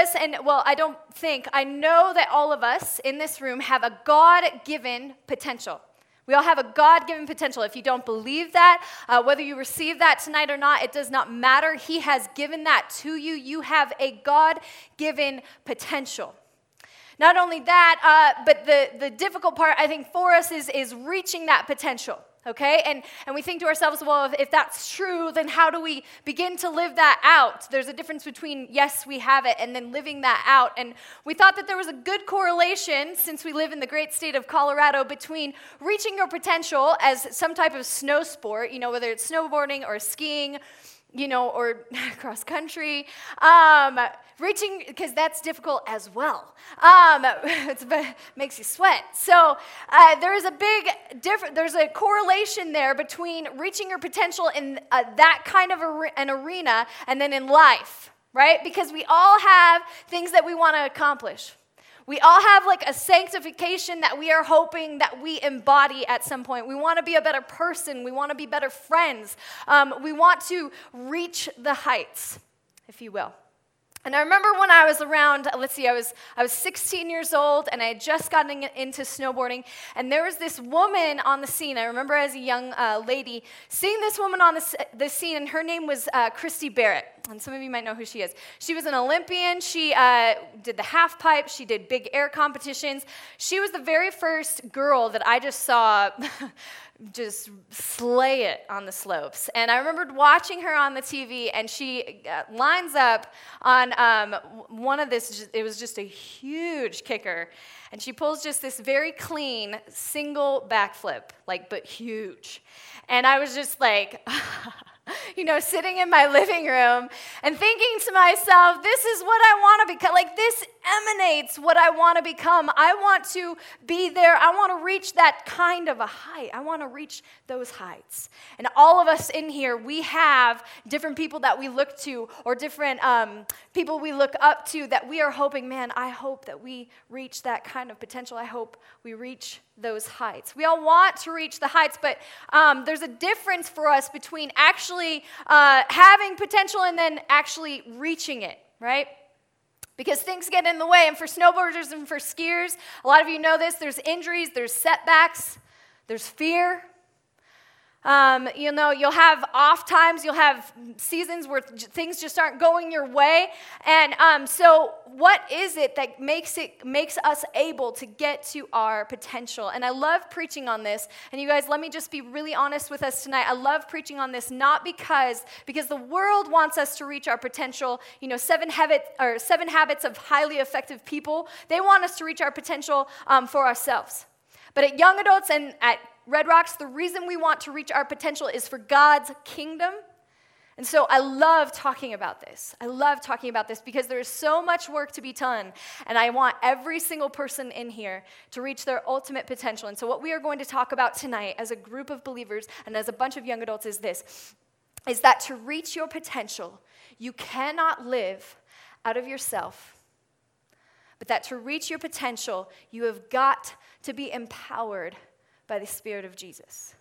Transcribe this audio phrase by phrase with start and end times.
[0.00, 3.60] us, and well, I don't think, I know that all of us in this room
[3.60, 5.80] have a God given potential.
[6.26, 7.62] We all have a God given potential.
[7.62, 11.10] If you don't believe that, uh, whether you receive that tonight or not, it does
[11.10, 11.74] not matter.
[11.74, 13.34] He has given that to you.
[13.34, 14.60] You have a God
[14.96, 16.34] given potential.
[17.18, 20.94] Not only that, uh, but the, the difficult part, I think, for us is, is
[20.94, 22.82] reaching that potential okay?
[22.84, 26.04] And and we think to ourselves well if, if, that's true then how do we
[26.24, 27.70] begin to live that out?
[27.70, 30.72] There's a difference between yes we have it and then living that out.
[30.76, 30.94] And
[31.24, 34.34] we thought that there was a good correlation since we live in the great state
[34.34, 39.10] of colorado between reaching your potential as some type of snow sport you know whether
[39.10, 40.58] it's snowboarding or skiing
[41.12, 41.86] you know, or
[42.18, 43.06] cross country.
[43.38, 43.98] Um,
[44.38, 46.54] reaching, because that's difficult as well.
[46.78, 49.04] Um, it makes you sweat.
[49.14, 49.56] So
[49.88, 54.80] uh, there is a big difference, there's a correlation there between reaching your potential in
[54.90, 55.80] uh, that kind of
[56.16, 58.58] an arena and then in life, right?
[58.64, 61.54] Because we all have things that we want to accomplish.
[62.10, 66.42] We all have like a sanctification that we are hoping that we embody at some
[66.42, 66.66] point.
[66.66, 68.02] We want to be a better person.
[68.02, 69.36] We want to be better friends.
[69.68, 72.40] Um, we want to reach the heights,
[72.88, 73.32] if you will.
[74.06, 77.34] And I remember when I was around, let's see, I was, I was 16 years
[77.34, 79.62] old and I had just gotten into snowboarding.
[79.94, 81.76] And there was this woman on the scene.
[81.76, 85.48] I remember as a young uh, lady seeing this woman on the, the scene, and
[85.50, 87.04] her name was uh, Christy Barrett.
[87.28, 88.32] And some of you might know who she is.
[88.58, 89.60] She was an Olympian.
[89.60, 93.04] She uh, did the half pipe, she did big air competitions.
[93.36, 96.10] She was the very first girl that I just saw
[97.12, 99.48] just slay it on the slopes.
[99.54, 104.34] And I remembered watching her on the TV, and she uh, lines up on um,
[104.68, 107.50] one of this, it was just a huge kicker.
[107.92, 112.62] And she pulls just this very clean single backflip, like, but huge.
[113.08, 114.26] And I was just like,
[115.36, 117.08] you know, sitting in my living room
[117.42, 120.14] and thinking to myself, this is what I want to become.
[120.14, 120.64] Like, this
[120.98, 122.70] emanates what I want to become.
[122.76, 124.36] I want to be there.
[124.36, 126.50] I want to reach that kind of a height.
[126.52, 128.28] I want to reach those heights.
[128.58, 132.54] And all of us in here, we have different people that we look to or
[132.54, 136.62] different um, people we look up to that we are hoping, man, I hope that
[136.62, 138.36] we reach that kind of potential.
[138.36, 140.54] I hope we reach those heights.
[140.54, 142.18] We all want to reach the heights, but
[142.52, 148.42] um, there's a difference for us between actually uh, having potential and then actually reaching
[148.42, 149.06] it, right?
[149.96, 151.04] Because things get in the way.
[151.08, 154.72] And for snowboarders and for skiers, a lot of you know this there's injuries, there's
[154.72, 155.58] setbacks,
[156.06, 156.82] there's fear.
[158.02, 162.90] Um, you know, you'll have off times, you'll have seasons where things just aren't going
[162.90, 163.48] your way.
[163.84, 168.66] And um, so, what is it that makes it makes us able to get to
[168.72, 169.68] our potential?
[169.68, 171.08] And I love preaching on this.
[171.30, 173.44] And you guys, let me just be really honest with us tonight.
[173.46, 177.38] I love preaching on this not because because the world wants us to reach our
[177.38, 178.00] potential.
[178.20, 181.48] You know, seven habits or seven habits of highly effective people.
[181.68, 184.24] They want us to reach our potential um, for ourselves.
[184.72, 185.98] But at young adults and at
[186.30, 189.92] Red Rocks, the reason we want to reach our potential is for God's kingdom.
[190.78, 192.76] And so I love talking about this.
[192.80, 195.72] I love talking about this because there is so much work to be done.
[196.06, 199.88] And I want every single person in here to reach their ultimate potential.
[199.88, 202.68] And so, what we are going to talk about tonight as a group of believers
[202.86, 204.54] and as a bunch of young adults is this
[205.08, 206.80] is that to reach your potential,
[207.18, 208.56] you cannot live
[209.04, 209.96] out of yourself,
[211.18, 215.16] but that to reach your potential, you have got to be empowered
[215.70, 216.96] by the Spirit of Jesus.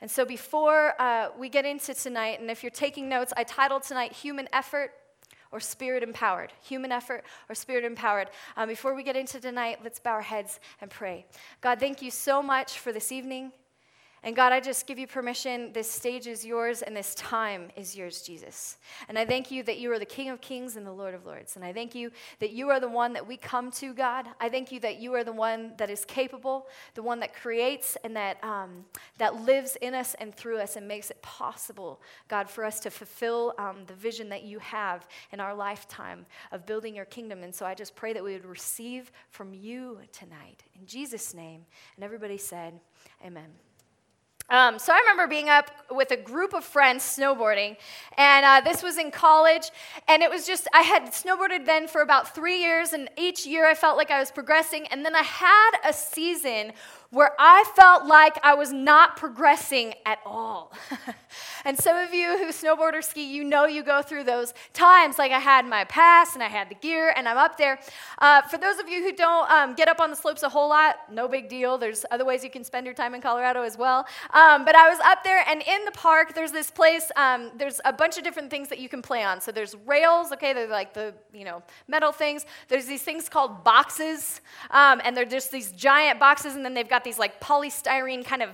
[0.00, 3.82] And so, before uh, we get into tonight, and if you're taking notes, I titled
[3.82, 4.92] tonight Human Effort
[5.50, 6.52] or Spirit Empowered.
[6.62, 8.30] Human Effort or Spirit Empowered.
[8.56, 11.26] Um, before we get into tonight, let's bow our heads and pray.
[11.60, 13.50] God, thank you so much for this evening.
[14.24, 15.72] And God, I just give you permission.
[15.72, 18.76] This stage is yours and this time is yours, Jesus.
[19.08, 21.26] And I thank you that you are the King of Kings and the Lord of
[21.26, 21.56] Lords.
[21.56, 24.28] And I thank you that you are the one that we come to, God.
[24.38, 27.96] I thank you that you are the one that is capable, the one that creates
[28.04, 28.84] and that, um,
[29.18, 32.90] that lives in us and through us and makes it possible, God, for us to
[32.90, 37.42] fulfill um, the vision that you have in our lifetime of building your kingdom.
[37.42, 40.62] And so I just pray that we would receive from you tonight.
[40.78, 41.62] In Jesus' name.
[41.96, 42.78] And everybody said,
[43.24, 43.50] Amen.
[44.52, 47.78] Um, so I remember being up with a group of friends snowboarding,
[48.18, 49.70] and uh, this was in college,
[50.08, 53.66] and it was just, I had snowboarded then for about three years, and each year
[53.66, 56.74] I felt like I was progressing, and then I had a season
[57.12, 60.72] where I felt like I was not progressing at all.
[61.66, 65.18] and some of you who snowboard or ski, you know you go through those times.
[65.18, 67.78] Like I had my pass and I had the gear and I'm up there.
[68.18, 70.70] Uh, for those of you who don't um, get up on the slopes a whole
[70.70, 71.76] lot, no big deal.
[71.76, 74.06] There's other ways you can spend your time in Colorado as well.
[74.32, 77.78] Um, but I was up there and in the park, there's this place, um, there's
[77.84, 79.42] a bunch of different things that you can play on.
[79.42, 82.46] So there's rails, okay, they're like the, you know, metal things.
[82.68, 86.88] There's these things called boxes, um, and they're just these giant boxes, and then they've
[86.88, 88.50] got got these like polystyrene kind of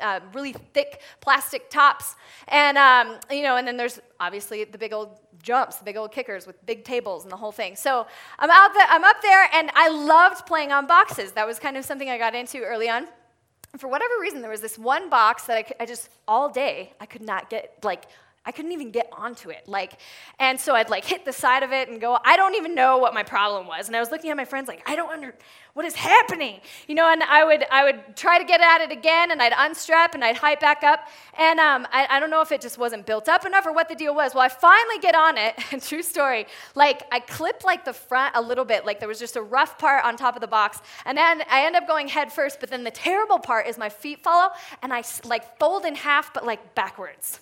[0.00, 2.16] uh, really thick plastic tops.
[2.48, 6.10] And, um, you know, and then there's obviously the big old jumps, the big old
[6.10, 7.76] kickers with big tables and the whole thing.
[7.76, 8.06] So
[8.38, 11.32] I'm, out the, I'm up there and I loved playing on boxes.
[11.32, 13.06] That was kind of something I got into early on.
[13.78, 17.06] For whatever reason, there was this one box that I, I just, all day, I
[17.06, 18.04] could not get, like,
[18.44, 19.68] I couldn't even get onto it.
[19.68, 19.92] Like,
[20.40, 22.98] and so I'd like hit the side of it and go, I don't even know
[22.98, 23.86] what my problem was.
[23.86, 25.34] And I was looking at my friends like, I don't under
[25.74, 26.60] what is happening?
[26.86, 29.54] You know, and I would I would try to get at it again and I'd
[29.56, 31.08] unstrap and I'd hype back up.
[31.38, 33.88] And um, I, I don't know if it just wasn't built up enough or what
[33.88, 34.34] the deal was.
[34.34, 36.46] Well, I finally get on it, and true story.
[36.74, 39.78] Like I clipped like the front a little bit, like there was just a rough
[39.78, 40.80] part on top of the box.
[41.06, 43.88] And then I end up going head first, but then the terrible part is my
[43.88, 44.52] feet follow
[44.82, 47.40] and I like fold in half, but like backwards.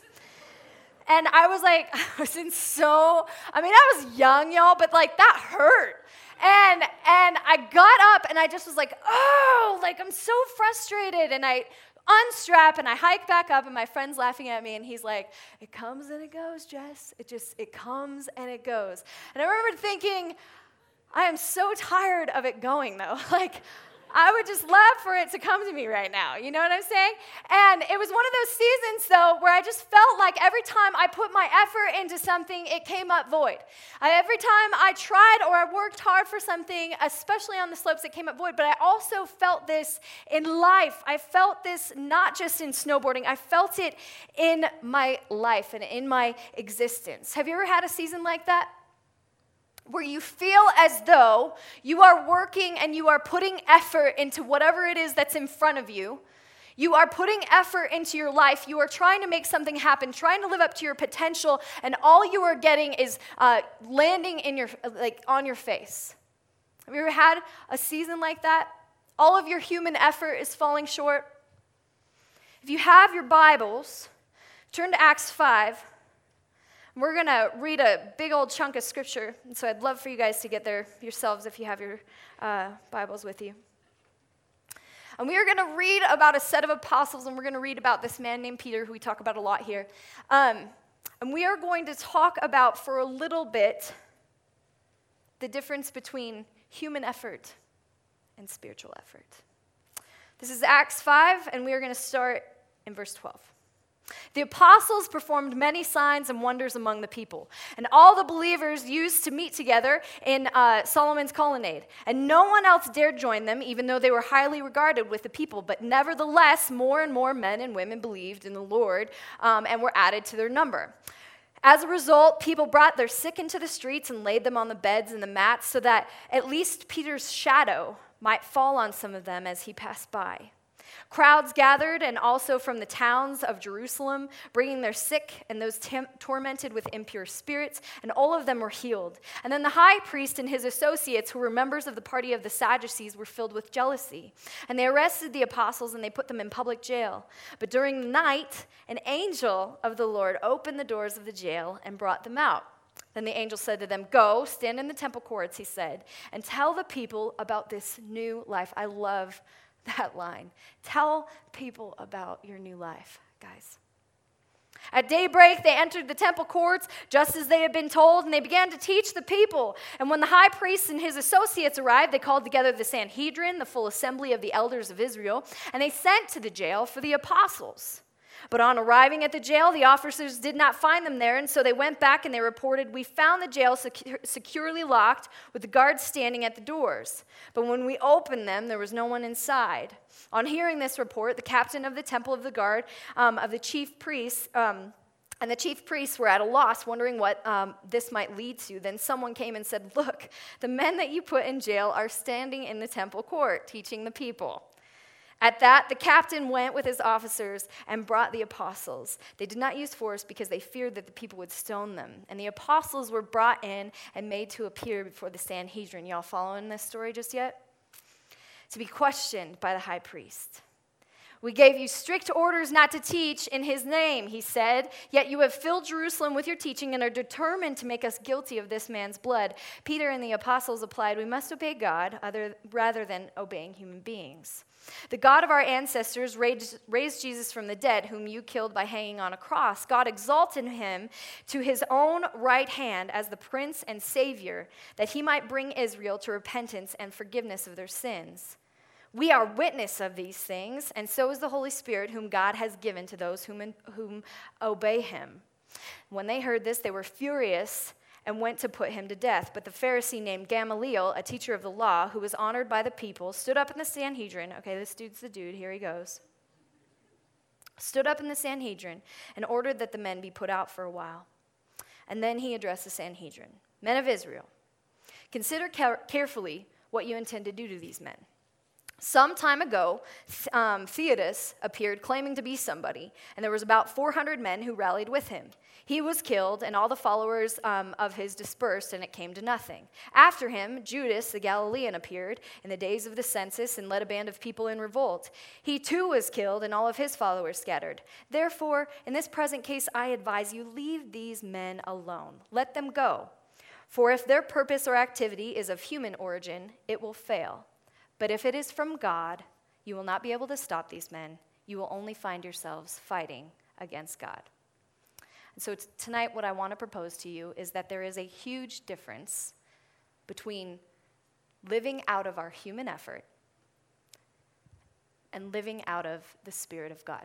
[1.11, 4.93] And I was like, I was in so, I mean, I was young, y'all, but
[4.93, 5.97] like that hurt.
[6.43, 11.33] And and I got up and I just was like, oh, like I'm so frustrated.
[11.33, 11.65] And I
[12.09, 15.31] unstrap and I hike back up and my friend's laughing at me and he's like,
[15.61, 17.13] it comes and it goes, Jess.
[17.19, 19.05] It just, it comes and it goes.
[19.35, 20.35] And I remember thinking,
[21.13, 23.19] I am so tired of it going though.
[23.31, 23.63] Like,
[24.15, 26.37] I would just love for it to come to me right now.
[26.37, 27.13] You know what I'm saying?
[27.49, 30.93] And it was one of those seasons, though, where I just felt like every time
[30.97, 33.59] I put my effort into something, it came up void.
[34.01, 38.05] I, every time I tried or I worked hard for something, especially on the slopes,
[38.05, 38.55] it came up void.
[38.57, 41.03] But I also felt this in life.
[41.07, 43.95] I felt this not just in snowboarding, I felt it
[44.37, 47.35] in my life and in my existence.
[47.35, 48.69] Have you ever had a season like that?
[49.91, 54.85] Where you feel as though you are working and you are putting effort into whatever
[54.85, 56.21] it is that's in front of you.
[56.77, 58.65] You are putting effort into your life.
[58.67, 61.95] You are trying to make something happen, trying to live up to your potential, and
[62.03, 66.15] all you are getting is uh, landing in your like on your face.
[66.87, 68.69] Have you ever had a season like that?
[69.19, 71.27] All of your human effort is falling short.
[72.63, 74.09] If you have your Bibles,
[74.73, 75.85] turn to Acts 5.
[76.97, 80.09] We're going to read a big old chunk of scripture, and so I'd love for
[80.09, 82.01] you guys to get there yourselves if you have your
[82.41, 83.55] uh, Bibles with you.
[85.17, 87.61] And we are going to read about a set of apostles, and we're going to
[87.61, 89.87] read about this man named Peter, who we talk about a lot here.
[90.31, 90.65] Um,
[91.21, 93.95] and we are going to talk about for a little bit
[95.39, 97.55] the difference between human effort
[98.37, 99.27] and spiritual effort.
[100.41, 102.43] This is Acts 5, and we are going to start
[102.87, 103.50] in verse 12.
[104.35, 109.25] The apostles performed many signs and wonders among the people, and all the believers used
[109.25, 111.87] to meet together in uh, Solomon's colonnade.
[112.07, 115.29] And no one else dared join them, even though they were highly regarded with the
[115.29, 115.63] people.
[115.63, 119.11] But nevertheless, more and more men and women believed in the Lord
[119.41, 120.95] um, and were added to their number.
[121.63, 124.75] As a result, people brought their sick into the streets and laid them on the
[124.75, 129.25] beds and the mats so that at least Peter's shadow might fall on some of
[129.25, 130.53] them as he passed by.
[131.09, 135.79] Crowds gathered, and also from the towns of Jerusalem, bringing their sick and those
[136.19, 139.21] tormented with impure spirits, and all of them were healed.
[139.45, 142.43] And then the high priest and his associates, who were members of the party of
[142.43, 144.33] the Sadducees, were filled with jealousy.
[144.69, 147.27] And they arrested the apostles and they put them in public jail.
[147.59, 151.79] But during the night, an angel of the Lord opened the doors of the jail
[151.85, 152.65] and brought them out.
[153.15, 156.45] Then the angel said to them, Go, stand in the temple courts, he said, and
[156.45, 158.73] tell the people about this new life.
[158.77, 159.41] I love
[159.97, 160.51] that line.
[160.83, 163.79] Tell people about your new life, guys.
[164.93, 168.41] At daybreak, they entered the temple courts just as they had been told, and they
[168.41, 169.77] began to teach the people.
[169.99, 173.67] And when the high priest and his associates arrived, they called together the Sanhedrin, the
[173.67, 177.13] full assembly of the elders of Israel, and they sent to the jail for the
[177.13, 178.03] apostles.
[178.49, 181.63] But on arriving at the jail, the officers did not find them there, and so
[181.63, 183.77] they went back and they reported, We found the jail
[184.25, 187.25] securely locked, with the guards standing at the doors.
[187.53, 189.97] But when we opened them, there was no one inside.
[190.33, 192.85] On hearing this report, the captain of the temple of the guard,
[193.17, 194.93] um, of the chief priests, um,
[195.41, 198.79] and the chief priests were at a loss, wondering what um, this might lead to.
[198.79, 200.29] Then someone came and said, Look,
[200.61, 204.11] the men that you put in jail are standing in the temple court, teaching the
[204.11, 204.63] people.
[205.41, 209.19] At that, the captain went with his officers and brought the apostles.
[209.39, 212.27] They did not use force because they feared that the people would stone them.
[212.29, 216.05] And the apostles were brought in and made to appear before the Sanhedrin.
[216.07, 217.63] Y'all following this story just yet?
[218.71, 220.63] to be questioned by the high priest.
[221.43, 225.41] We gave you strict orders not to teach in his name, he said, yet you
[225.41, 228.91] have filled Jerusalem with your teaching and are determined to make us guilty of this
[228.91, 229.55] man's blood.
[229.85, 234.65] Peter and the apostles replied, We must obey God other, rather than obeying human beings.
[235.09, 238.85] The God of our ancestors raised, raised, Jesus from the dead, whom you killed by
[238.85, 239.87] hanging on a cross.
[239.87, 241.09] God exalted him
[241.49, 246.19] to his own right hand as the Prince and Savior, that he might bring Israel
[246.19, 248.57] to repentance and forgiveness of their sins.
[249.13, 252.77] We are witness of these things, and so is the Holy Spirit, whom God has
[252.77, 254.23] given to those whom, whom
[254.63, 255.43] obey him.
[256.11, 257.95] When they heard this, they were furious
[258.27, 259.51] and went to put him to death.
[259.53, 262.91] But the Pharisee named Gamaliel, a teacher of the law, who was honored by the
[262.91, 264.53] people, stood up in the Sanhedrin.
[264.59, 265.55] Okay, this dude's the dude.
[265.55, 266.21] Here he goes.
[267.79, 269.03] Stood up in the Sanhedrin
[269.37, 271.27] and ordered that the men be put out for a while.
[272.07, 273.51] And then he addressed the Sanhedrin
[273.83, 274.47] Men of Israel,
[275.33, 278.17] consider carefully what you intend to do to these men.
[279.03, 280.03] Some time ago,
[280.53, 285.09] um, Theudas appeared claiming to be somebody, and there was about 400 men who rallied
[285.09, 285.47] with him.
[285.87, 289.43] He was killed, and all the followers um, of his dispersed, and it came to
[289.43, 289.89] nothing.
[290.15, 294.07] After him, Judas the Galilean appeared in the days of the census and led a
[294.07, 295.31] band of people in revolt.
[295.63, 298.03] He too was killed, and all of his followers scattered.
[298.31, 302.35] Therefore, in this present case, I advise you leave these men alone.
[302.51, 303.31] Let them go.
[303.89, 307.67] For if their purpose or activity is of human origin, it will fail.
[308.21, 309.43] But if it is from God,
[309.85, 311.39] you will not be able to stop these men.
[311.67, 314.43] You will only find yourselves fighting against God.
[315.55, 318.23] And so tonight, what I want to propose to you is that there is a
[318.23, 319.55] huge difference
[320.27, 320.79] between
[321.69, 323.25] living out of our human effort
[325.33, 327.25] and living out of the Spirit of God.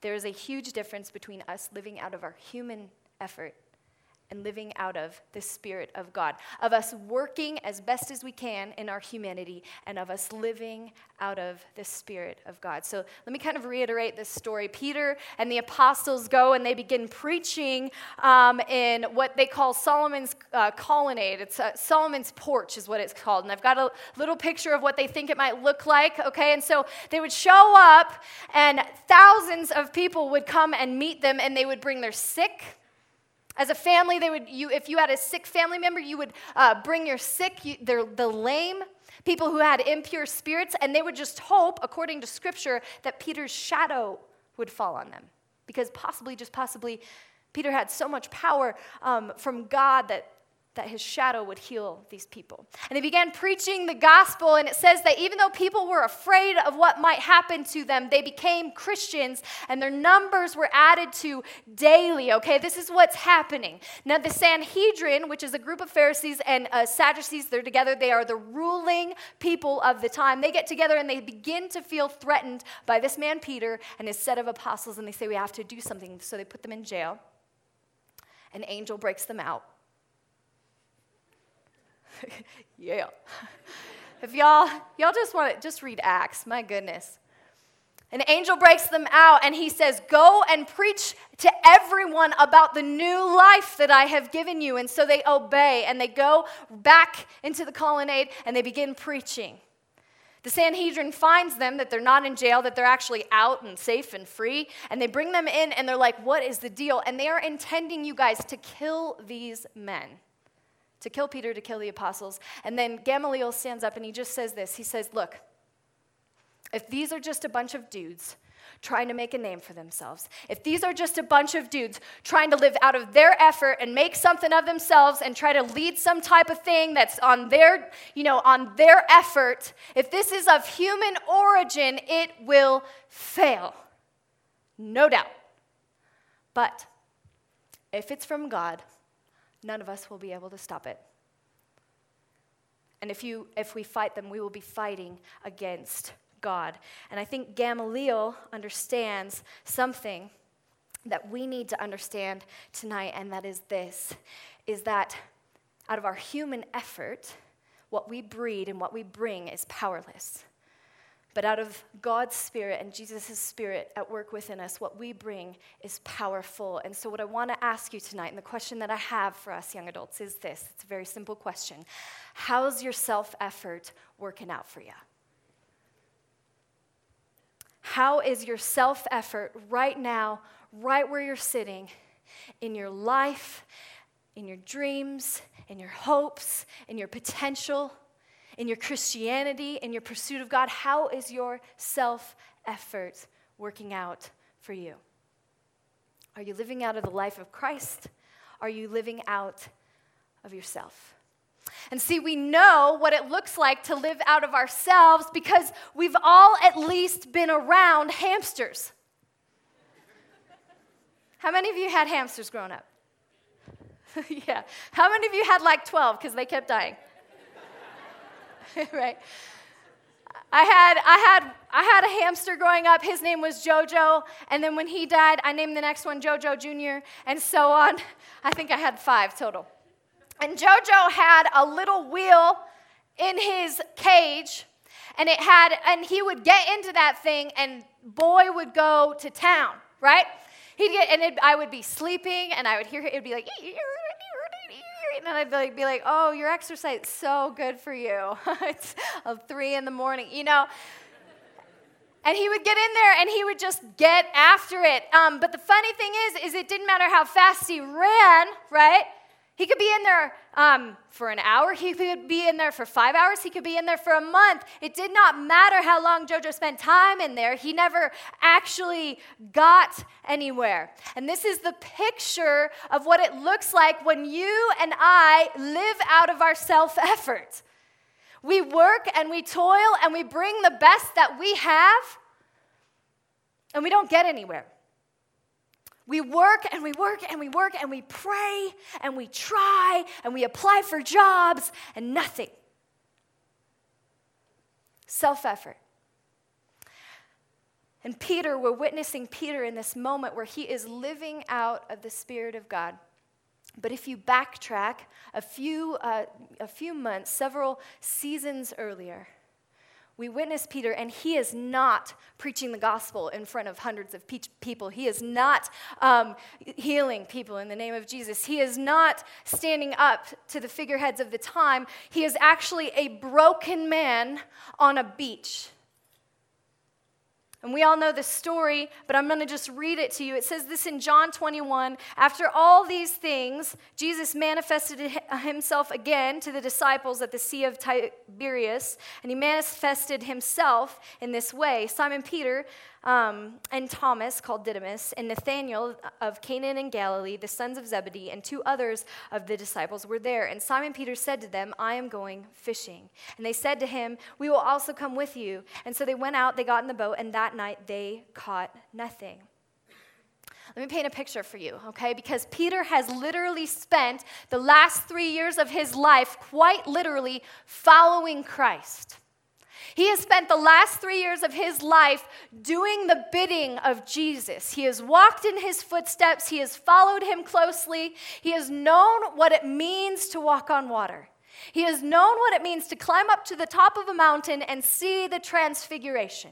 [0.00, 2.90] There is a huge difference between us living out of our human
[3.20, 3.54] effort
[4.30, 8.32] and living out of the Spirit of God, of us working as best as we
[8.32, 12.84] can in our humanity, and of us living out of the Spirit of God.
[12.84, 14.68] So let me kind of reiterate this story.
[14.68, 17.90] Peter and the apostles go and they begin preaching
[18.22, 21.40] um, in what they call Solomon's uh, colonnade.
[21.40, 23.44] It's uh, Solomon's porch, is what it's called.
[23.44, 26.52] And I've got a little picture of what they think it might look like, okay?
[26.52, 28.22] And so they would show up,
[28.54, 32.77] and thousands of people would come and meet them, and they would bring their sick
[33.58, 36.32] as a family, they would, you, if you had a sick family member, you would
[36.56, 38.82] uh, bring your sick, you, the lame,
[39.24, 43.50] people who had impure spirits, and they would just hope, according to Scripture, that Peter's
[43.50, 44.18] shadow
[44.56, 45.24] would fall on them.
[45.66, 47.00] Because possibly, just possibly,
[47.52, 50.30] Peter had so much power um, from God that
[50.78, 52.64] that his shadow would heal these people.
[52.88, 56.56] And he began preaching the gospel, and it says that even though people were afraid
[56.64, 61.42] of what might happen to them, they became Christians, and their numbers were added to
[61.74, 62.32] daily.
[62.32, 63.80] Okay, this is what's happening.
[64.04, 68.12] Now, the Sanhedrin, which is a group of Pharisees and uh, Sadducees, they're together, they
[68.12, 70.40] are the ruling people of the time.
[70.40, 74.16] They get together and they begin to feel threatened by this man, Peter, and his
[74.16, 76.20] set of apostles, and they say, We have to do something.
[76.20, 77.18] So they put them in jail.
[78.54, 79.64] An angel breaks them out
[82.78, 83.06] yeah.
[84.22, 87.18] If y'all, y'all just want to just read Acts, my goodness.
[88.10, 92.82] An angel breaks them out and he says, Go and preach to everyone about the
[92.82, 94.78] new life that I have given you.
[94.78, 99.58] And so they obey and they go back into the colonnade and they begin preaching.
[100.42, 104.14] The Sanhedrin finds them that they're not in jail, that they're actually out and safe
[104.14, 104.68] and free.
[104.88, 107.02] And they bring them in and they're like, What is the deal?
[107.06, 110.08] And they are intending you guys to kill these men
[111.00, 112.40] to kill Peter, to kill the apostles.
[112.64, 115.40] And then Gamaliel stands up and he just says this He says, Look,
[116.72, 118.36] if these are just a bunch of dudes
[118.80, 122.00] trying to make a name for themselves, if these are just a bunch of dudes
[122.22, 125.62] trying to live out of their effort and make something of themselves and try to
[125.62, 130.32] lead some type of thing that's on their, you know, on their effort, if this
[130.32, 133.74] is of human origin, it will fail.
[134.76, 135.30] No doubt.
[136.54, 136.86] But
[137.92, 138.82] if it's from God,
[139.62, 140.98] none of us will be able to stop it.
[143.00, 146.74] And if, you, if we fight them, we will be fighting against God.
[147.10, 150.30] And I think Gamaliel understands something
[151.06, 154.14] that we need to understand tonight, and that is this
[154.66, 155.16] is that
[155.88, 157.32] out of our human effort,
[157.88, 160.44] what we breed and what we bring is powerless.
[161.38, 165.54] But out of God's Spirit and Jesus' Spirit at work within us, what we bring
[165.82, 166.80] is powerful.
[166.84, 169.36] And so, what I want to ask you tonight, and the question that I have
[169.36, 171.84] for us young adults is this it's a very simple question
[172.34, 174.90] How's your self effort working out for you?
[177.82, 180.40] How is your self effort right now,
[180.72, 181.88] right where you're sitting,
[182.60, 183.64] in your life,
[184.34, 187.92] in your dreams, in your hopes, in your potential?
[188.58, 190.68] In your Christianity, in your pursuit of God?
[190.68, 192.36] How is your self
[192.66, 194.28] effort working out
[194.60, 194.94] for you?
[196.36, 198.08] Are you living out of the life of Christ?
[198.60, 199.66] Are you living out
[200.44, 201.14] of yourself?
[201.90, 206.16] And see, we know what it looks like to live out of ourselves because we've
[206.22, 208.92] all at least been around hamsters.
[211.38, 212.84] How many of you had hamsters growing up?
[214.28, 214.62] yeah.
[214.90, 216.96] How many of you had like 12 because they kept dying?
[218.92, 219.18] right.
[220.50, 223.02] I had, I, had, I had a hamster growing up.
[223.02, 224.22] His name was Jojo.
[224.50, 227.96] And then when he died, I named the next one Jojo Jr., and so on.
[228.44, 229.66] I think I had five total.
[230.40, 232.56] And Jojo had a little wheel
[233.18, 234.64] in his cage,
[235.18, 239.30] and it had, and he would get into that thing, and boy would go to
[239.30, 240.26] town, right?
[240.76, 243.32] He'd get, and it, I would be sleeping, and I would hear it would be
[243.32, 243.48] like,
[245.26, 248.36] and I'd like, be like, oh, your exercise is so good for you.
[248.62, 248.94] it's
[249.24, 250.66] of three in the morning, you know.
[252.24, 255.02] And he would get in there and he would just get after it.
[255.14, 259.04] Um, but the funny thing is, is it didn't matter how fast he ran, right?
[259.58, 261.72] He could be in there um, for an hour.
[261.74, 263.42] He could be in there for five hours.
[263.42, 264.62] He could be in there for a month.
[264.80, 267.56] It did not matter how long JoJo spent time in there.
[267.56, 269.18] He never actually
[269.52, 270.92] got anywhere.
[271.16, 275.96] And this is the picture of what it looks like when you and I live
[276.08, 277.62] out of our self effort.
[278.44, 282.18] We work and we toil and we bring the best that we have,
[283.74, 284.66] and we don't get anywhere.
[286.08, 288.70] We work and we work and we work and we pray
[289.02, 292.48] and we try and we apply for jobs and nothing.
[295.06, 295.76] Self effort.
[298.04, 302.08] And Peter, we're witnessing Peter in this moment where he is living out of the
[302.10, 302.94] Spirit of God.
[303.78, 305.00] But if you backtrack
[305.34, 306.24] a few, uh,
[306.58, 309.28] a few months, several seasons earlier,
[310.18, 314.26] we witness Peter, and he is not preaching the gospel in front of hundreds of
[314.26, 314.88] pe- people.
[314.88, 315.70] He is not
[316.02, 318.44] um, healing people in the name of Jesus.
[318.44, 321.86] He is not standing up to the figureheads of the time.
[322.10, 324.40] He is actually a broken man
[324.80, 325.68] on a beach.
[327.62, 330.36] And we all know the story, but I'm going to just read it to you.
[330.36, 335.00] It says this in John 21 After all these things, Jesus manifested
[335.42, 341.32] himself again to the disciples at the Sea of Tiberias, and he manifested himself in
[341.32, 342.64] this way Simon Peter
[343.08, 348.30] um, and Thomas, called Didymus, and Nathanael of Canaan and Galilee, the sons of Zebedee,
[348.30, 350.44] and two others of the disciples were there.
[350.44, 353.08] And Simon Peter said to them, I am going fishing.
[353.38, 355.64] And they said to him, We will also come with you.
[355.86, 358.76] And so they went out, they got in the boat, and that night they caught
[358.92, 359.38] nothing.
[360.76, 362.12] Let me paint a picture for you, okay?
[362.12, 368.44] Because Peter has literally spent the last three years of his life, quite literally, following
[368.44, 369.16] Christ.
[369.94, 372.28] He has spent the last three years of his life
[372.62, 374.72] doing the bidding of Jesus.
[374.72, 379.52] He has walked in his footsteps, he has followed him closely, he has known what
[379.52, 381.28] it means to walk on water.
[381.72, 384.62] He has known what it means to climb up to the top of a mountain
[384.62, 386.50] and see the transfiguration.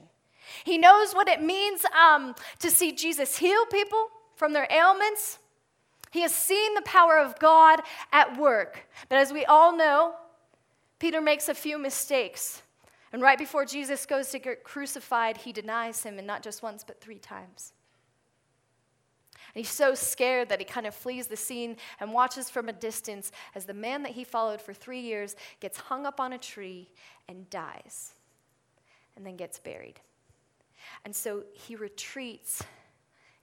[0.64, 5.38] He knows what it means um, to see Jesus heal people from their ailments.
[6.10, 7.80] He has seen the power of God
[8.12, 8.88] at work.
[9.08, 10.14] But as we all know,
[10.98, 12.62] Peter makes a few mistakes.
[13.16, 16.84] And right before Jesus goes to get crucified, he denies him, and not just once,
[16.84, 17.72] but three times.
[19.32, 22.74] And he's so scared that he kind of flees the scene and watches from a
[22.74, 26.38] distance as the man that he followed for three years gets hung up on a
[26.38, 26.90] tree
[27.26, 28.12] and dies,
[29.16, 29.98] and then gets buried.
[31.06, 32.64] And so he retreats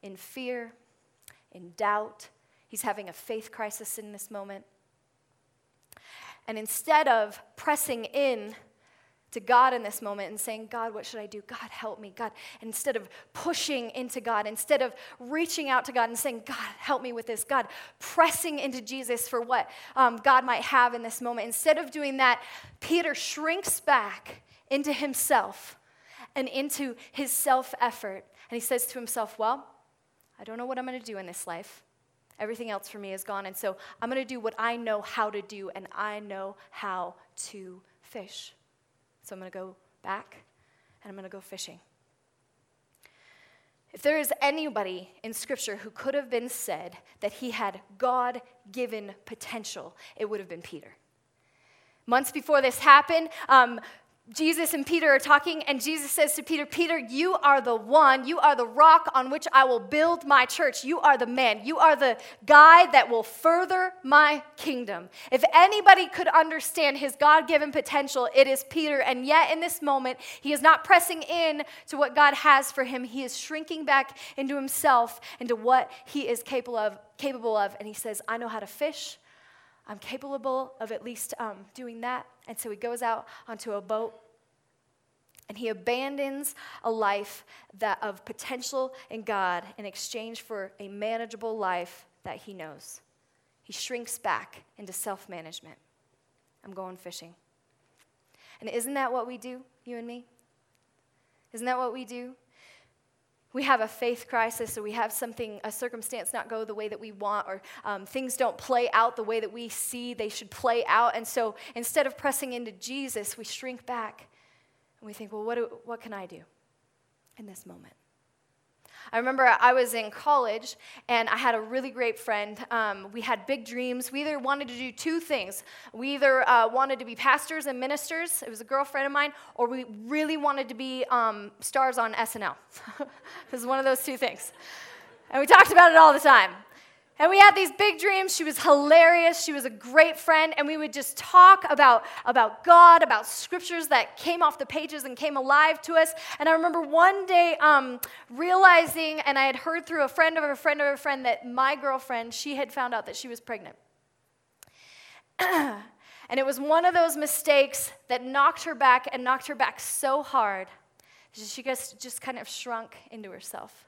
[0.03, 0.71] in fear,
[1.51, 2.29] in doubt.
[2.67, 4.65] He's having a faith crisis in this moment.
[6.47, 8.53] And instead of pressing in
[9.33, 11.41] to God in this moment and saying, God, what should I do?
[11.47, 12.13] God, help me.
[12.15, 16.57] God, instead of pushing into God, instead of reaching out to God and saying, God,
[16.77, 17.67] help me with this, God,
[17.99, 22.17] pressing into Jesus for what um, God might have in this moment, instead of doing
[22.17, 22.41] that,
[22.79, 25.77] Peter shrinks back into himself
[26.35, 28.25] and into his self effort.
[28.49, 29.65] And he says to himself, Well,
[30.39, 31.83] I don't know what I'm going to do in this life.
[32.39, 33.45] Everything else for me is gone.
[33.45, 36.55] And so I'm going to do what I know how to do, and I know
[36.71, 37.15] how
[37.47, 38.53] to fish.
[39.23, 40.35] So I'm going to go back
[41.01, 41.79] and I'm going to go fishing.
[43.93, 48.41] If there is anybody in Scripture who could have been said that he had God
[48.71, 50.95] given potential, it would have been Peter.
[52.05, 53.79] Months before this happened, um,
[54.31, 58.25] Jesus and Peter are talking, and Jesus says to Peter, Peter, you are the one,
[58.25, 60.85] you are the rock on which I will build my church.
[60.85, 65.09] You are the man, you are the guy that will further my kingdom.
[65.29, 69.01] If anybody could understand his God given potential, it is Peter.
[69.01, 72.85] And yet, in this moment, he is not pressing in to what God has for
[72.85, 73.03] him.
[73.03, 76.97] He is shrinking back into himself, into what he is capable of.
[77.17, 77.75] Capable of.
[77.77, 79.17] And he says, I know how to fish.
[79.87, 82.25] I'm capable of at least um, doing that.
[82.47, 84.13] And so he goes out onto a boat
[85.49, 87.45] and he abandons a life
[87.79, 93.01] that of potential in God in exchange for a manageable life that he knows.
[93.63, 95.77] He shrinks back into self management.
[96.63, 97.35] I'm going fishing.
[98.61, 100.25] And isn't that what we do, you and me?
[101.51, 102.35] Isn't that what we do?
[103.53, 106.87] We have a faith crisis or we have something, a circumstance not go the way
[106.87, 110.29] that we want or um, things don't play out the way that we see they
[110.29, 111.15] should play out.
[111.15, 114.27] And so instead of pressing into Jesus, we shrink back
[114.99, 116.41] and we think, well, what, do, what can I do
[117.37, 117.93] in this moment?
[119.11, 120.75] I remember I was in college
[121.07, 122.57] and I had a really great friend.
[122.71, 124.11] Um, we had big dreams.
[124.11, 125.63] We either wanted to do two things.
[125.93, 129.33] We either uh, wanted to be pastors and ministers, it was a girlfriend of mine,
[129.55, 132.55] or we really wanted to be um, stars on SNL.
[132.99, 133.07] it
[133.51, 134.53] was one of those two things.
[135.31, 136.51] And we talked about it all the time.
[137.19, 138.35] And we had these big dreams.
[138.35, 139.43] She was hilarious.
[139.43, 140.53] She was a great friend.
[140.57, 145.03] And we would just talk about, about God, about scriptures that came off the pages
[145.03, 146.11] and came alive to us.
[146.39, 147.99] And I remember one day um,
[148.31, 151.47] realizing, and I had heard through a friend of a friend of a friend, that
[151.47, 153.75] my girlfriend, she had found out that she was pregnant.
[155.39, 155.83] and
[156.31, 160.23] it was one of those mistakes that knocked her back and knocked her back so
[160.23, 160.67] hard.
[161.31, 163.87] She just, just kind of shrunk into herself.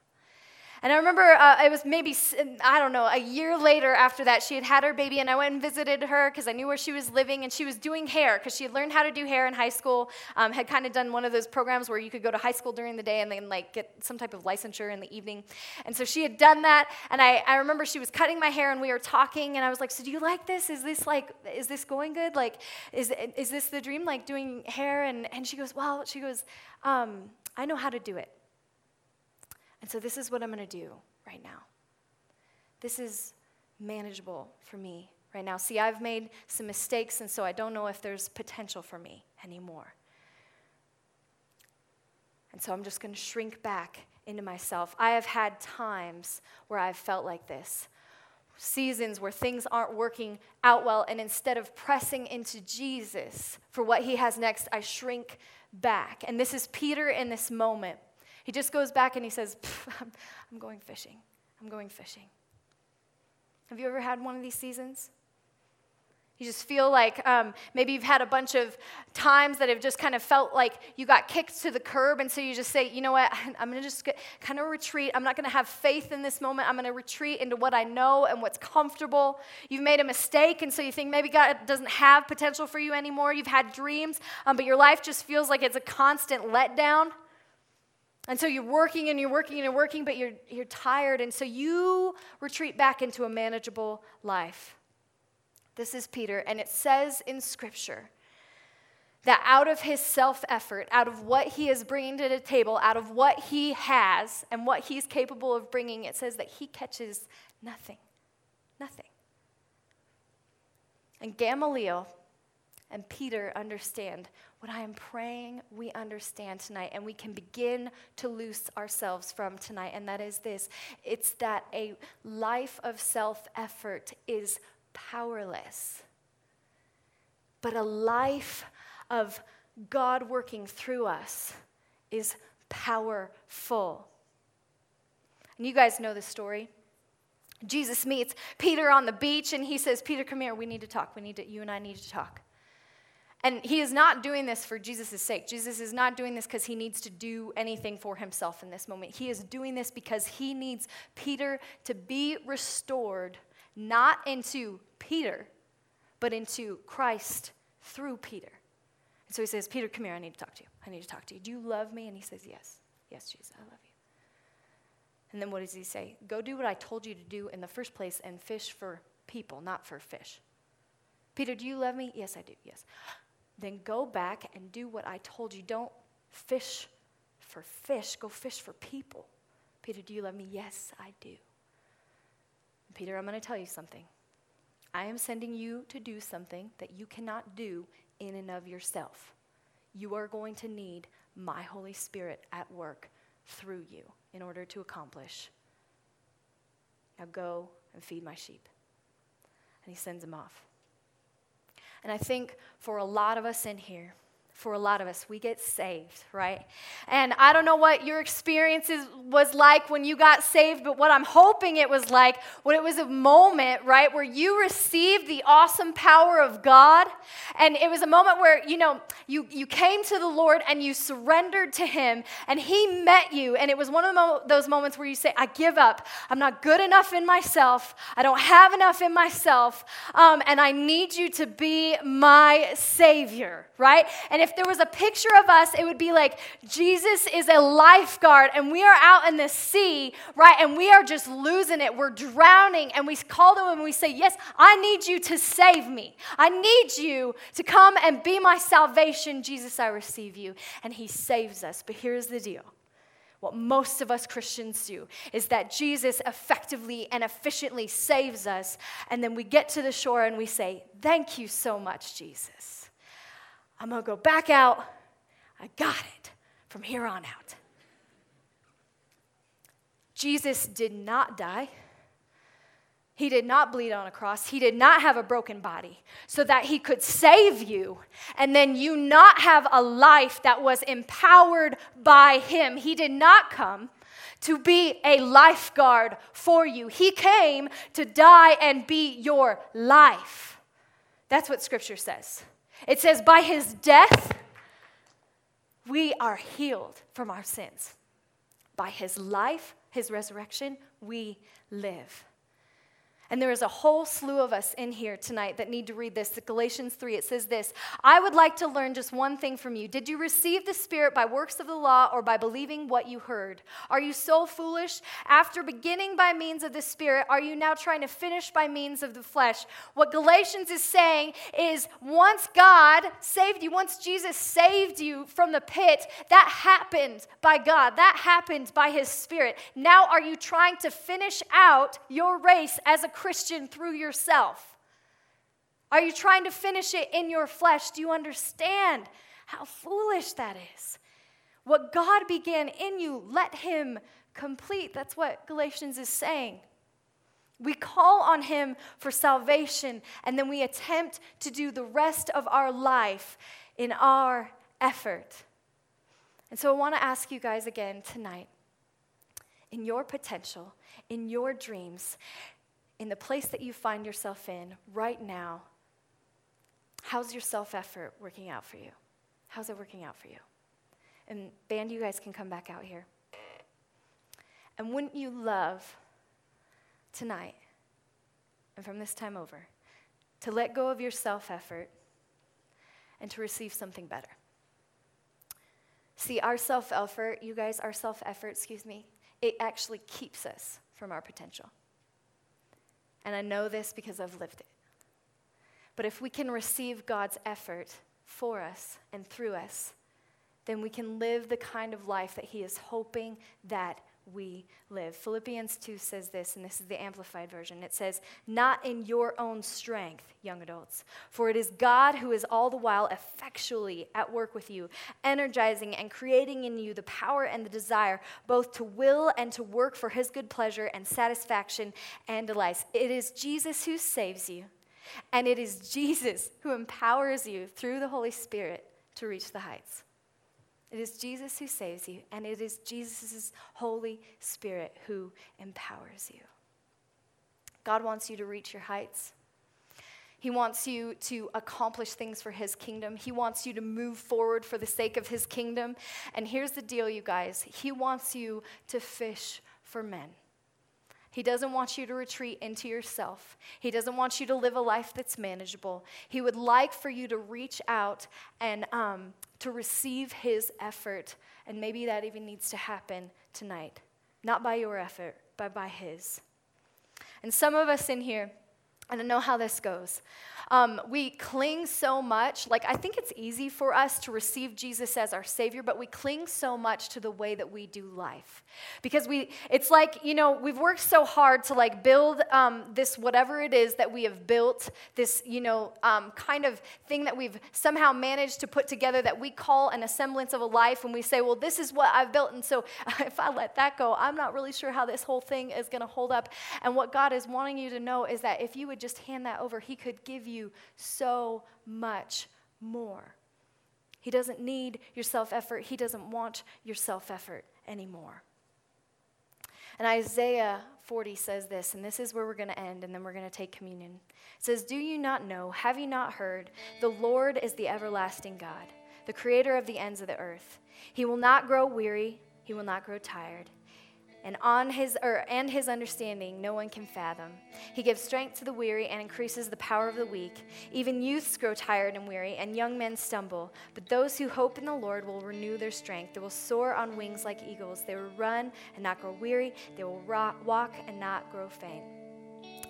[0.86, 2.16] And I remember uh, it was maybe,
[2.64, 5.36] I don't know, a year later after that, she had had her baby, and I
[5.36, 8.06] went and visited her because I knew where she was living, and she was doing
[8.06, 10.86] hair because she had learned how to do hair in high school, um, had kind
[10.86, 13.02] of done one of those programs where you could go to high school during the
[13.02, 15.44] day and then like get some type of licensure in the evening.
[15.88, 18.72] And so she had done that, and I, I remember she was cutting my hair,
[18.72, 20.70] and we were talking, and I was like, so do you like this?
[20.70, 22.36] Is this like, is this going good?
[22.36, 22.58] Like,
[22.94, 25.06] is, is this the dream, like doing hair?
[25.06, 26.44] And, and she goes, well, she goes,
[26.84, 28.30] um, I know how to do it.
[29.82, 30.92] And so this is what I'm going to do
[31.28, 31.64] right now.
[32.82, 33.34] This is
[33.80, 35.58] manageable for me right now.
[35.58, 39.26] See, I've made some mistakes, and so I don't know if there's potential for me
[39.44, 39.94] anymore.
[42.54, 44.96] And so I'm just going to shrink back into myself.
[44.98, 47.90] I have had times where I've felt like this
[48.58, 54.04] seasons where things aren't working out well, and instead of pressing into Jesus for what
[54.04, 55.40] he has next, I shrink
[55.74, 56.24] back.
[56.28, 57.98] And this is Peter in this moment.
[58.46, 59.58] He just goes back and he says,
[60.00, 61.18] I'm going fishing.
[61.60, 62.30] I'm going fishing.
[63.72, 65.10] Have you ever had one of these seasons?
[66.38, 68.78] You just feel like um, maybe you've had a bunch of
[69.16, 72.30] times that have just kind of felt like you got kicked to the curb, and
[72.30, 75.12] so you just say, you know what, I'm going to just get, kind of retreat.
[75.16, 76.68] I'm not going to have faith in this moment.
[76.68, 79.40] I'm going to retreat into what I know and what's comfortable.
[79.70, 82.94] You've made a mistake, and so you think maybe God doesn't have potential for you
[82.94, 83.34] anymore.
[83.34, 87.12] You've had dreams, um, but your life just feels like it's a constant letdown.
[88.28, 91.22] And so you're working and you're working and you're working, but you're, you're tired.
[91.22, 94.76] And so you retreat back into a manageable life.
[95.76, 98.10] This is Peter, and it says in Scripture
[99.26, 102.80] that out of his self effort, out of what he is bringing to the table,
[102.82, 106.68] out of what he has and what he's capable of bringing, it says that he
[106.68, 107.28] catches
[107.62, 107.98] nothing.
[108.80, 109.06] Nothing.
[111.20, 112.08] And Gamaliel
[112.90, 118.28] and Peter understand what I am praying we understand tonight and we can begin to
[118.28, 119.92] loose ourselves from tonight.
[119.94, 120.70] And that is this
[121.04, 124.60] it's that a life of self effort is
[124.94, 126.04] powerless,
[127.62, 128.66] but a life
[129.10, 129.40] of
[129.90, 131.54] God working through us
[132.12, 132.36] is
[132.70, 134.08] powerful.
[135.58, 136.70] And you guys know the story.
[137.66, 140.54] Jesus meets Peter on the beach and he says, Peter, come here.
[140.54, 141.16] We need to talk.
[141.16, 142.42] We need to, you and I need to talk.
[143.44, 145.48] And he is not doing this for Jesus' sake.
[145.48, 148.88] Jesus is not doing this because he needs to do anything for himself in this
[148.88, 149.16] moment.
[149.16, 153.38] He is doing this because he needs Peter to be restored,
[153.76, 155.48] not into Peter,
[156.20, 157.52] but into Christ
[157.84, 158.52] through Peter.
[159.28, 160.16] And so he says, Peter, come here.
[160.16, 160.70] I need to talk to you.
[160.88, 161.40] I need to talk to you.
[161.40, 162.08] Do you love me?
[162.08, 162.80] And he says, Yes.
[163.12, 163.92] Yes, Jesus, I love you.
[165.32, 166.18] And then what does he say?
[166.28, 169.02] Go do what I told you to do in the first place and fish for
[169.28, 170.42] people, not for fish.
[171.36, 172.12] Peter, do you love me?
[172.16, 172.54] Yes, I do.
[172.64, 172.84] Yes
[173.58, 175.62] then go back and do what I told you.
[175.62, 175.92] Don't
[176.30, 176.88] fish
[177.40, 179.28] for fish, go fish for people.
[179.82, 180.48] Peter, do you love me?
[180.50, 181.36] Yes, I do.
[182.94, 184.04] Peter, I'm going to tell you something.
[184.94, 187.86] I am sending you to do something that you cannot do
[188.20, 189.34] in and of yourself.
[189.96, 193.10] you are going to need my Holy Spirit at work
[193.46, 195.50] through you in order to accomplish.
[197.18, 198.68] Now go and feed my sheep.
[199.86, 200.66] And he sends him off.
[202.06, 204.14] And I think for a lot of us in here,
[204.56, 205.26] for a lot of us.
[205.28, 206.66] We get saved, right?
[207.10, 208.90] And I don't know what your experience
[209.26, 212.82] was like when you got saved, but what I'm hoping it was like when it
[212.82, 217.08] was a moment, right, where you received the awesome power of God.
[217.60, 220.82] And it was a moment where, you know, you, you came to the Lord and
[220.82, 223.58] you surrendered to Him and He met you.
[223.58, 226.08] And it was one of mo- those moments where you say, I give up.
[226.30, 227.94] I'm not good enough in myself.
[228.16, 229.84] I don't have enough in myself.
[230.14, 234.06] Um, and I need you to be my Savior, right?
[234.32, 237.60] And if there was a picture of us, it would be like Jesus is a
[237.60, 240.58] lifeguard and we are out in the sea, right?
[240.60, 241.98] And we are just losing it.
[241.98, 242.92] We're drowning.
[242.94, 246.16] And we call to him and we say, Yes, I need you to save me.
[246.38, 249.42] I need you to come and be my salvation.
[249.42, 250.54] Jesus, I receive you.
[250.84, 251.84] And he saves us.
[251.86, 252.64] But here's the deal
[253.40, 258.78] what most of us Christians do is that Jesus effectively and efficiently saves us,
[259.10, 262.85] and then we get to the shore and we say, Thank you so much, Jesus.
[263.80, 264.84] I'm going to go back out.
[265.60, 266.32] I got it
[266.70, 267.56] from here on out.
[270.14, 271.70] Jesus did not die.
[273.16, 274.50] He did not bleed on a cross.
[274.50, 278.00] He did not have a broken body so that he could save you
[278.38, 282.76] and then you not have a life that was empowered by him.
[282.76, 283.90] He did not come
[284.42, 290.60] to be a lifeguard for you, he came to die and be your life.
[291.30, 292.44] That's what scripture says.
[292.88, 294.38] It says, by his death,
[295.88, 297.94] we are healed from our sins.
[298.76, 301.38] By his life, his resurrection, we
[301.72, 302.26] live.
[303.30, 306.14] And there is a whole slew of us in here tonight that need to read
[306.14, 306.40] this.
[306.46, 309.88] Galatians 3, it says this I would like to learn just one thing from you.
[309.88, 313.20] Did you receive the Spirit by works of the law or by believing what you
[313.20, 313.64] heard?
[313.90, 315.02] Are you so foolish?
[315.28, 319.02] After beginning by means of the Spirit, are you now trying to finish by means
[319.02, 319.66] of the flesh?
[319.96, 325.62] What Galatians is saying is once God saved you, once Jesus saved you from the
[325.62, 329.58] pit, that happened by God, that happened by His Spirit.
[329.76, 334.78] Now, are you trying to finish out your race as a Christian through yourself?
[335.92, 337.92] Are you trying to finish it in your flesh?
[337.92, 339.06] Do you understand
[339.46, 341.00] how foolish that is?
[341.64, 344.00] What God began in you, let Him
[344.34, 344.94] complete.
[344.94, 346.60] That's what Galatians is saying.
[347.60, 352.48] We call on Him for salvation, and then we attempt to do the rest of
[352.50, 353.38] our life
[353.78, 354.52] in our
[354.82, 355.44] effort.
[356.52, 358.48] And so I want to ask you guys again tonight
[359.72, 360.74] in your potential,
[361.10, 362.18] in your dreams,
[363.00, 365.64] in the place that you find yourself in right now,
[367.02, 368.92] how's your self effort working out for you?
[369.48, 370.38] How's it working out for you?
[371.28, 373.06] And, band, you guys can come back out here.
[374.78, 375.96] And wouldn't you love
[377.14, 377.56] tonight
[378.76, 379.68] and from this time over
[380.42, 381.90] to let go of your self effort
[383.22, 384.30] and to receive something better?
[386.18, 389.06] See, our self effort, you guys, our self effort, excuse me,
[389.42, 391.70] it actually keeps us from our potential.
[393.26, 394.68] And I know this because I've lived it.
[395.98, 399.94] But if we can receive God's effort for us and through us,
[400.66, 404.00] then we can live the kind of life that He is hoping that
[404.34, 405.16] we live.
[405.16, 407.84] Philippians 2 says this, and this is the amplified version.
[407.84, 412.46] It says, Not in your own strength, young adults, for it is God who is
[412.50, 414.90] all the while effectually at work with you,
[415.24, 419.64] energizing and creating in you the power and the desire both to will and to
[419.64, 421.94] work for his good pleasure and satisfaction
[422.28, 422.86] and delights.
[422.94, 424.66] It is Jesus who saves you,
[425.34, 428.86] and it is Jesus who empowers you through the Holy Spirit
[429.16, 430.05] to reach the heights.
[430.96, 436.40] It is Jesus who saves you, and it is Jesus' Holy Spirit who empowers you.
[437.84, 439.34] God wants you to reach your heights.
[440.40, 443.18] He wants you to accomplish things for His kingdom.
[443.18, 445.98] He wants you to move forward for the sake of His kingdom.
[446.34, 450.30] And here's the deal, you guys He wants you to fish for men.
[451.36, 453.58] He doesn't want you to retreat into yourself.
[453.82, 456.06] He doesn't want you to live a life that's manageable.
[456.30, 458.26] He would like for you to reach out
[458.62, 461.36] and um, to receive His effort.
[461.68, 464.00] And maybe that even needs to happen tonight.
[464.46, 466.40] Not by your effort, but by His.
[467.44, 468.50] And some of us in here,
[469.10, 470.22] I don't know how this goes.
[470.72, 475.16] Um, we cling so much, like, I think it's easy for us to receive Jesus
[475.16, 478.64] as our Savior, but we cling so much to the way that we do life.
[479.02, 483.18] Because we, it's like, you know, we've worked so hard to like build um, this
[483.18, 487.38] whatever it is that we have built, this, you know, um, kind of thing that
[487.38, 491.04] we've somehow managed to put together that we call an assemblance of a life.
[491.06, 492.54] And we say, well, this is what I've built.
[492.54, 492.86] And so
[493.20, 496.02] if I let that go, I'm not really sure how this whole thing is going
[496.02, 496.50] to hold up.
[496.82, 499.46] And what God is wanting you to know is that if you would just hand
[499.46, 502.48] that over, He could give you so much
[502.82, 503.36] more.
[504.20, 508.44] He doesn't need your self effort, He doesn't want your self effort anymore.
[509.98, 513.24] And Isaiah 40 says this, and this is where we're going to end, and then
[513.24, 514.20] we're going to take communion.
[514.58, 515.72] It says, Do you not know?
[515.72, 516.72] Have you not heard?
[517.02, 518.88] The Lord is the everlasting God,
[519.26, 520.80] the creator of the ends of the earth.
[521.14, 523.70] He will not grow weary, he will not grow tired
[524.46, 527.52] and on his or, and his understanding no one can fathom.
[527.94, 530.66] He gives strength to the weary and increases the power of the weak.
[530.94, 533.74] Even youths grow tired and weary, and young men stumble.
[533.96, 536.36] But those who hope in the Lord will renew their strength.
[536.36, 538.04] They will soar on wings like eagles.
[538.06, 539.74] They will run and not grow weary.
[539.98, 540.22] They will
[540.64, 542.04] walk and not grow faint.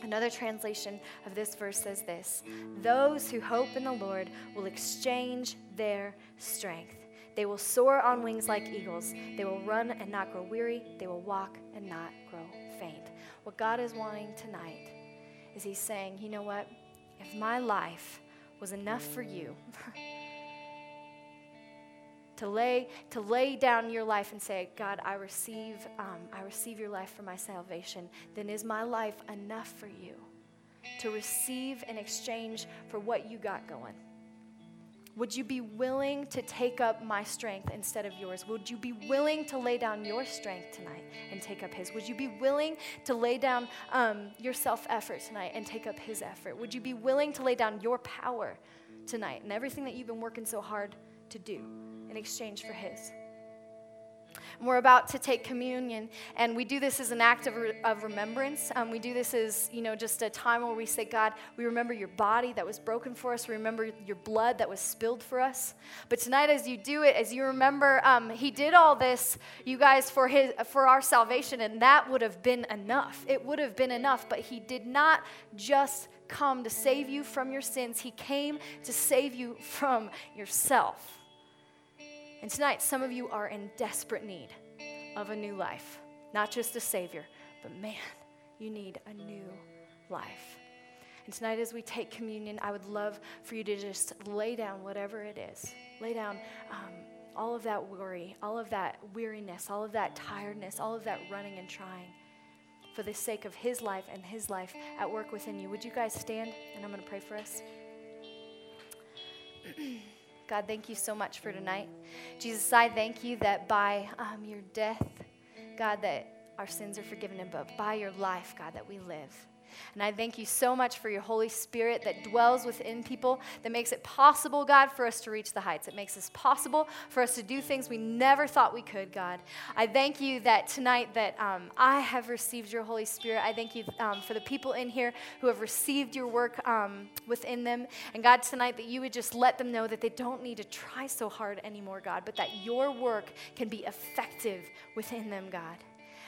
[0.03, 2.43] Another translation of this verse says this
[2.81, 7.04] Those who hope in the Lord will exchange their strength.
[7.35, 9.13] They will soar on wings like eagles.
[9.35, 10.83] They will run and not grow weary.
[10.97, 12.45] They will walk and not grow
[12.79, 13.11] faint.
[13.43, 14.89] What God is wanting tonight
[15.55, 16.67] is He's saying, you know what?
[17.19, 18.21] If my life
[18.59, 19.55] was enough for you,
[22.37, 26.79] to lay to lay down your life and say god i receive um, i receive
[26.79, 30.13] your life for my salvation then is my life enough for you
[30.99, 33.95] to receive in exchange for what you got going
[35.15, 38.45] would you be willing to take up my strength instead of yours?
[38.47, 41.93] Would you be willing to lay down your strength tonight and take up His?
[41.93, 42.75] Would you be willing
[43.05, 46.57] to lay down um, your self effort tonight and take up His effort?
[46.59, 48.57] Would you be willing to lay down your power
[49.07, 50.95] tonight and everything that you've been working so hard
[51.29, 51.61] to do
[52.09, 53.11] in exchange for His?
[54.61, 58.03] We're about to take communion, and we do this as an act of, re- of
[58.03, 58.71] remembrance.
[58.75, 61.65] Um, we do this as, you know, just a time where we say, God, we
[61.65, 63.47] remember your body that was broken for us.
[63.47, 65.73] We remember your blood that was spilled for us.
[66.09, 69.77] But tonight, as you do it, as you remember, um, He did all this, you
[69.77, 73.25] guys, for, his, for our salvation, and that would have been enough.
[73.27, 75.21] It would have been enough, but He did not
[75.55, 81.14] just come to save you from your sins, He came to save you from yourself.
[82.45, 84.49] And tonight, some of you are in desperate need
[85.15, 85.97] of a new life,
[86.31, 87.25] not just a Savior,
[87.63, 87.95] but man,
[88.59, 89.45] you need a new
[90.11, 90.55] life.
[91.25, 94.83] And tonight, as we take communion, I would love for you to just lay down
[94.83, 95.73] whatever it is.
[95.99, 96.37] Lay down
[96.69, 96.93] um,
[97.35, 101.21] all of that worry, all of that weariness, all of that tiredness, all of that
[101.31, 102.13] running and trying
[102.95, 105.67] for the sake of His life and His life at work within you.
[105.69, 106.53] Would you guys stand?
[106.75, 107.63] And I'm going to pray for us.
[110.47, 111.89] God, thank you so much for tonight.
[112.39, 115.01] Jesus, I thank you that by um, your death,
[115.77, 116.27] God, that
[116.59, 119.33] our sins are forgiven, and by your life, God, that we live.
[119.93, 123.71] And I thank you so much for your Holy Spirit that dwells within people, that
[123.71, 125.87] makes it possible, God, for us to reach the heights.
[125.87, 129.39] It makes it possible for us to do things we never thought we could, God.
[129.75, 133.43] I thank you that tonight that um, I have received your Holy Spirit.
[133.43, 137.09] I thank you um, for the people in here who have received your work um,
[137.27, 137.87] within them.
[138.13, 140.63] And God, tonight that you would just let them know that they don't need to
[140.63, 144.61] try so hard anymore, God, but that your work can be effective
[144.95, 145.77] within them, God.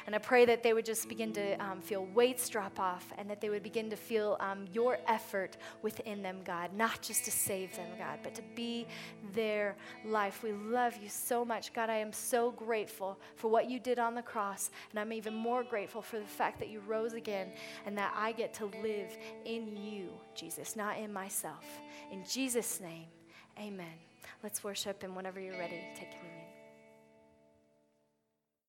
[0.08, 3.30] And I pray that they would just begin to um, feel weights drop off and
[3.30, 7.32] that they would begin to feel um, your effort within them, God, not just to
[7.32, 8.88] save them, God, but to be
[9.34, 10.43] their life.
[10.43, 11.74] We love you so much.
[11.74, 14.72] God, I am so grateful for what you did on the cross.
[14.91, 17.50] And I'm even more grateful for the fact that you rose again
[17.86, 21.65] and that I get to live in you, Jesus, not in myself.
[22.13, 23.08] In Jesus' name,
[23.60, 23.86] amen.
[24.41, 26.46] Let's worship, and whenever you're ready, take communion.